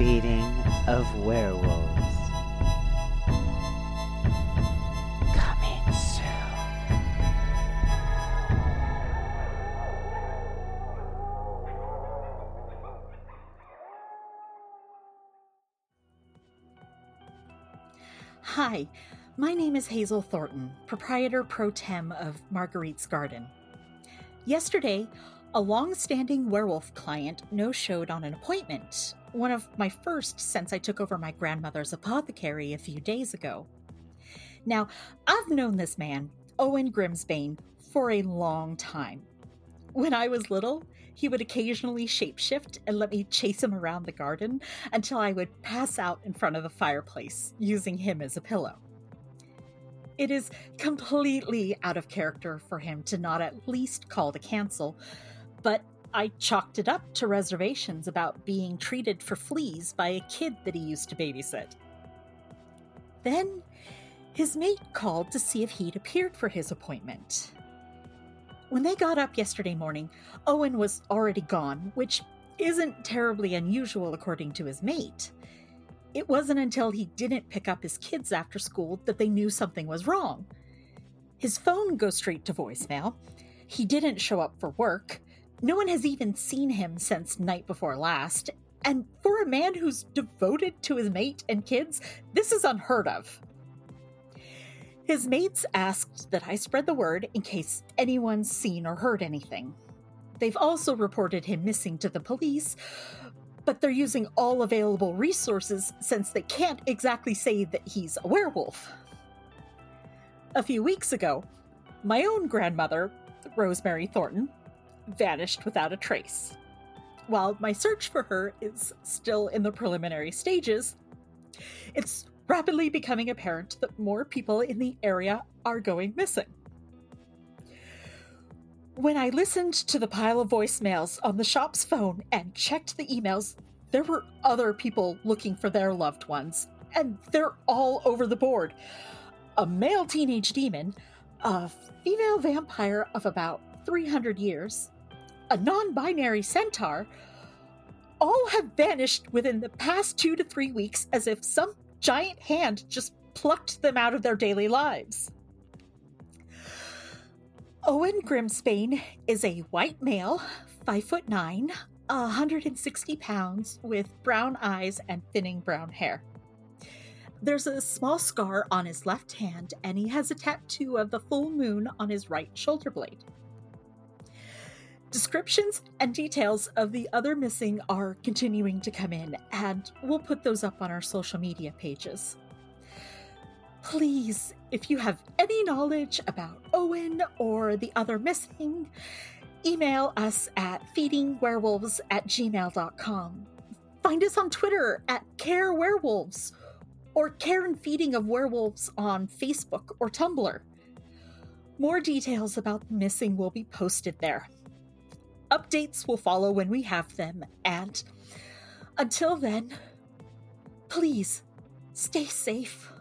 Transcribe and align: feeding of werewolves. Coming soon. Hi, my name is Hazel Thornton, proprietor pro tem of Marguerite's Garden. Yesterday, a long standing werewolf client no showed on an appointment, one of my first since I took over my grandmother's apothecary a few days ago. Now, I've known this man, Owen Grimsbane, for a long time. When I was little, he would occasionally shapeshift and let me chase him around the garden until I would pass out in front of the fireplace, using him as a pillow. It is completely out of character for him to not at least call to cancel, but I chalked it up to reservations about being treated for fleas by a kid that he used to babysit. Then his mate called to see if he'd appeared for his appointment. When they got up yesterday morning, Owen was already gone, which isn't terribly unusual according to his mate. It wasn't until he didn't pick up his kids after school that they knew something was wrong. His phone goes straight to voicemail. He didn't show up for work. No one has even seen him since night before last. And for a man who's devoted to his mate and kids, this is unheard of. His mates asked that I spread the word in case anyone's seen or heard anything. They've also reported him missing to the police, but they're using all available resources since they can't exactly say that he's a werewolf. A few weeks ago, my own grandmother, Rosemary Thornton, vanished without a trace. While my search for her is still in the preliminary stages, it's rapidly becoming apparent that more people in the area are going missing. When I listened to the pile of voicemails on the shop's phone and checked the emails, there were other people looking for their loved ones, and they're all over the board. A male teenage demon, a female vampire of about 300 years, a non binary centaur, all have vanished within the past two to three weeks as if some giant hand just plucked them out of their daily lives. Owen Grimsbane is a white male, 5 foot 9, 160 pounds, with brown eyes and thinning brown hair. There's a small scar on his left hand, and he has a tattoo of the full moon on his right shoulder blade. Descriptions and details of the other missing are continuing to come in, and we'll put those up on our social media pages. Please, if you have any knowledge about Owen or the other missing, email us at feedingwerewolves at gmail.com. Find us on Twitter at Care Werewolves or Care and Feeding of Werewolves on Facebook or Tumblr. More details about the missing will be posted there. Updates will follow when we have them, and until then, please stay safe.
feeding 0.00 0.42
of 0.88 1.06
werewolves. 1.24 2.16
Coming 5.34 5.92
soon. 5.92 6.24
Hi, 18.42 18.88
my 19.36 19.52
name 19.52 19.76
is 19.76 19.86
Hazel 19.86 20.22
Thornton, 20.22 20.70
proprietor 20.86 21.44
pro 21.44 21.70
tem 21.70 22.12
of 22.12 22.40
Marguerite's 22.50 23.06
Garden. 23.06 23.46
Yesterday, 24.46 25.06
a 25.52 25.60
long 25.60 25.94
standing 25.94 26.48
werewolf 26.48 26.94
client 26.94 27.42
no 27.50 27.72
showed 27.72 28.10
on 28.10 28.22
an 28.22 28.34
appointment, 28.34 29.14
one 29.32 29.50
of 29.50 29.66
my 29.78 29.88
first 29.88 30.38
since 30.40 30.72
I 30.72 30.78
took 30.78 31.00
over 31.00 31.18
my 31.18 31.32
grandmother's 31.32 31.92
apothecary 31.92 32.72
a 32.72 32.78
few 32.78 33.00
days 33.00 33.34
ago. 33.34 33.66
Now, 34.64 34.86
I've 35.26 35.48
known 35.48 35.76
this 35.76 35.98
man, 35.98 36.30
Owen 36.58 36.92
Grimsbane, 36.92 37.58
for 37.92 38.12
a 38.12 38.22
long 38.22 38.76
time. 38.76 39.22
When 39.92 40.14
I 40.14 40.28
was 40.28 40.50
little, 40.50 40.84
he 41.14 41.28
would 41.28 41.40
occasionally 41.40 42.06
shapeshift 42.06 42.78
and 42.86 42.96
let 42.96 43.10
me 43.10 43.24
chase 43.24 43.62
him 43.62 43.74
around 43.74 44.06
the 44.06 44.12
garden 44.12 44.60
until 44.92 45.18
I 45.18 45.32
would 45.32 45.62
pass 45.62 45.98
out 45.98 46.20
in 46.24 46.32
front 46.32 46.54
of 46.54 46.62
the 46.62 46.70
fireplace, 46.70 47.54
using 47.58 47.98
him 47.98 48.22
as 48.22 48.36
a 48.36 48.40
pillow. 48.40 48.76
It 50.16 50.30
is 50.30 50.50
completely 50.78 51.76
out 51.82 51.96
of 51.96 52.08
character 52.08 52.60
for 52.68 52.78
him 52.78 53.02
to 53.04 53.18
not 53.18 53.40
at 53.40 53.66
least 53.66 54.08
call 54.08 54.30
to 54.32 54.38
cancel, 54.38 54.96
but 55.62 55.82
I 56.12 56.32
chalked 56.38 56.78
it 56.78 56.88
up 56.88 57.14
to 57.14 57.26
reservations 57.26 58.08
about 58.08 58.44
being 58.44 58.76
treated 58.78 59.22
for 59.22 59.36
fleas 59.36 59.92
by 59.92 60.08
a 60.08 60.26
kid 60.28 60.56
that 60.64 60.74
he 60.74 60.80
used 60.80 61.08
to 61.10 61.16
babysit. 61.16 61.76
Then 63.22 63.62
his 64.32 64.56
mate 64.56 64.80
called 64.92 65.30
to 65.32 65.38
see 65.38 65.62
if 65.62 65.70
he'd 65.70 65.96
appeared 65.96 66.36
for 66.36 66.48
his 66.48 66.70
appointment. 66.70 67.52
When 68.70 68.82
they 68.82 68.94
got 68.94 69.18
up 69.18 69.36
yesterday 69.36 69.74
morning, 69.74 70.08
Owen 70.46 70.78
was 70.78 71.02
already 71.10 71.40
gone, 71.42 71.92
which 71.94 72.22
isn't 72.58 73.04
terribly 73.04 73.54
unusual 73.54 74.14
according 74.14 74.52
to 74.52 74.64
his 74.64 74.82
mate. 74.82 75.32
It 76.14 76.28
wasn't 76.28 76.60
until 76.60 76.90
he 76.90 77.06
didn't 77.16 77.48
pick 77.48 77.68
up 77.68 77.82
his 77.82 77.98
kids 77.98 78.32
after 78.32 78.58
school 78.58 79.00
that 79.04 79.18
they 79.18 79.28
knew 79.28 79.50
something 79.50 79.86
was 79.86 80.06
wrong. 80.06 80.46
His 81.38 81.56
phone 81.56 81.96
goes 81.96 82.16
straight 82.16 82.44
to 82.46 82.54
voicemail. 82.54 83.14
He 83.66 83.84
didn't 83.84 84.20
show 84.20 84.40
up 84.40 84.54
for 84.58 84.70
work. 84.70 85.20
No 85.62 85.76
one 85.76 85.88
has 85.88 86.06
even 86.06 86.34
seen 86.34 86.70
him 86.70 86.98
since 86.98 87.38
night 87.38 87.66
before 87.66 87.96
last. 87.96 88.50
And 88.84 89.04
for 89.22 89.42
a 89.42 89.46
man 89.46 89.74
who's 89.74 90.04
devoted 90.14 90.82
to 90.84 90.96
his 90.96 91.10
mate 91.10 91.44
and 91.48 91.66
kids, 91.66 92.00
this 92.32 92.50
is 92.50 92.64
unheard 92.64 93.06
of. 93.06 93.40
His 95.04 95.26
mates 95.26 95.66
asked 95.74 96.30
that 96.30 96.46
I 96.46 96.54
spread 96.54 96.86
the 96.86 96.94
word 96.94 97.28
in 97.34 97.42
case 97.42 97.82
anyone's 97.98 98.50
seen 98.50 98.86
or 98.86 98.94
heard 98.94 99.22
anything. 99.22 99.74
They've 100.38 100.56
also 100.56 100.96
reported 100.96 101.44
him 101.44 101.64
missing 101.64 101.98
to 101.98 102.08
the 102.08 102.20
police, 102.20 102.76
but 103.66 103.80
they're 103.80 103.90
using 103.90 104.26
all 104.36 104.62
available 104.62 105.14
resources 105.14 105.92
since 106.00 106.30
they 106.30 106.42
can't 106.42 106.80
exactly 106.86 107.34
say 107.34 107.64
that 107.64 107.86
he's 107.86 108.16
a 108.24 108.28
werewolf. 108.28 108.90
A 110.54 110.62
few 110.62 110.82
weeks 110.82 111.12
ago, 111.12 111.44
my 112.02 112.24
own 112.24 112.46
grandmother, 112.46 113.12
Rosemary 113.56 114.06
Thornton, 114.06 114.48
vanished 115.08 115.64
without 115.64 115.92
a 115.92 115.96
trace. 115.96 116.56
While 117.26 117.56
my 117.60 117.72
search 117.72 118.08
for 118.08 118.22
her 118.24 118.54
is 118.60 118.92
still 119.02 119.48
in 119.48 119.62
the 119.62 119.72
preliminary 119.72 120.32
stages, 120.32 120.96
it's 121.94 122.26
rapidly 122.48 122.88
becoming 122.88 123.30
apparent 123.30 123.76
that 123.80 123.96
more 123.98 124.24
people 124.24 124.62
in 124.62 124.78
the 124.78 124.96
area 125.02 125.42
are 125.64 125.78
going 125.78 126.12
missing. 126.16 126.46
When 128.96 129.16
I 129.16 129.28
listened 129.28 129.74
to 129.74 129.98
the 129.98 130.08
pile 130.08 130.40
of 130.40 130.48
voicemails 130.48 131.20
on 131.22 131.36
the 131.36 131.44
shop's 131.44 131.84
phone 131.84 132.22
and 132.32 132.54
checked 132.54 132.96
the 132.96 133.06
emails, 133.06 133.54
there 133.92 134.02
were 134.02 134.24
other 134.44 134.74
people 134.74 135.16
looking 135.24 135.54
for 135.56 135.70
their 135.70 135.92
loved 135.92 136.28
ones, 136.28 136.68
and 136.94 137.16
they're 137.30 137.54
all 137.66 138.02
over 138.04 138.26
the 138.26 138.36
board. 138.36 138.74
A 139.56 139.66
male 139.66 140.04
teenage 140.04 140.52
demon, 140.52 140.94
a 141.42 141.70
female 142.04 142.38
vampire 142.38 143.08
of 143.14 143.26
about 143.26 143.60
300 143.84 144.38
years, 144.38 144.90
a 145.50 145.56
non 145.56 145.94
binary 145.94 146.42
centaur, 146.42 147.06
all 148.20 148.48
have 148.48 148.76
vanished 148.76 149.32
within 149.32 149.60
the 149.60 149.68
past 149.70 150.18
two 150.18 150.36
to 150.36 150.44
three 150.44 150.72
weeks 150.72 151.08
as 151.12 151.26
if 151.26 151.44
some 151.44 151.74
giant 152.00 152.38
hand 152.40 152.88
just 152.88 153.14
plucked 153.34 153.80
them 153.82 153.96
out 153.96 154.14
of 154.14 154.22
their 154.22 154.36
daily 154.36 154.68
lives. 154.68 155.30
Owen 157.84 158.20
Grimsbane 158.24 159.00
is 159.26 159.42
a 159.44 159.60
white 159.70 160.00
male, 160.02 160.42
5 160.84 161.04
foot 161.04 161.28
9, 161.28 161.72
160 162.08 163.16
pounds, 163.16 163.80
with 163.82 164.22
brown 164.22 164.56
eyes 164.60 165.00
and 165.08 165.22
thinning 165.32 165.60
brown 165.60 165.90
hair. 165.90 166.22
There's 167.42 167.66
a 167.66 167.80
small 167.80 168.18
scar 168.18 168.66
on 168.70 168.84
his 168.84 169.06
left 169.06 169.32
hand, 169.32 169.72
and 169.82 169.96
he 169.96 170.08
has 170.08 170.30
a 170.30 170.34
tattoo 170.34 170.98
of 170.98 171.10
the 171.10 171.20
full 171.20 171.50
moon 171.50 171.88
on 171.98 172.10
his 172.10 172.28
right 172.28 172.50
shoulder 172.52 172.90
blade. 172.90 173.24
Descriptions 175.10 175.82
and 175.98 176.14
details 176.14 176.68
of 176.76 176.92
the 176.92 177.08
other 177.12 177.34
missing 177.34 177.80
are 177.88 178.16
continuing 178.22 178.80
to 178.80 178.92
come 178.92 179.12
in, 179.12 179.36
and 179.50 179.90
we'll 180.04 180.20
put 180.20 180.44
those 180.44 180.62
up 180.62 180.80
on 180.80 180.92
our 180.92 181.00
social 181.00 181.40
media 181.40 181.72
pages. 181.76 182.36
Please, 183.82 184.54
if 184.70 184.88
you 184.88 184.98
have 184.98 185.20
any 185.40 185.64
knowledge 185.64 186.20
about 186.28 186.64
Owen 186.72 187.22
or 187.38 187.76
the 187.76 187.90
other 187.96 188.20
missing, 188.20 188.88
email 189.66 190.12
us 190.16 190.48
at 190.56 190.80
feedingwerewolves 190.96 192.00
at 192.12 192.28
gmail.com. 192.28 193.46
Find 194.04 194.22
us 194.22 194.38
on 194.38 194.48
Twitter 194.48 195.02
at 195.08 195.24
Care 195.38 195.72
Werewolves 195.72 196.52
or 197.14 197.30
Care 197.30 197.64
and 197.64 197.78
Feeding 197.80 198.14
of 198.14 198.26
Werewolves 198.26 198.92
on 198.96 199.26
Facebook 199.26 199.90
or 199.98 200.08
Tumblr. 200.08 200.60
More 201.78 202.00
details 202.00 202.58
about 202.58 202.86
the 202.86 202.94
missing 202.94 203.36
will 203.36 203.50
be 203.50 203.64
posted 203.64 204.16
there. 204.20 204.48
Updates 205.50 206.06
will 206.06 206.16
follow 206.16 206.52
when 206.52 206.68
we 206.68 206.82
have 206.82 207.16
them, 207.16 207.44
and 207.64 208.02
until 208.98 209.36
then, 209.36 209.72
please 210.88 211.42
stay 211.92 212.24
safe. 212.24 212.92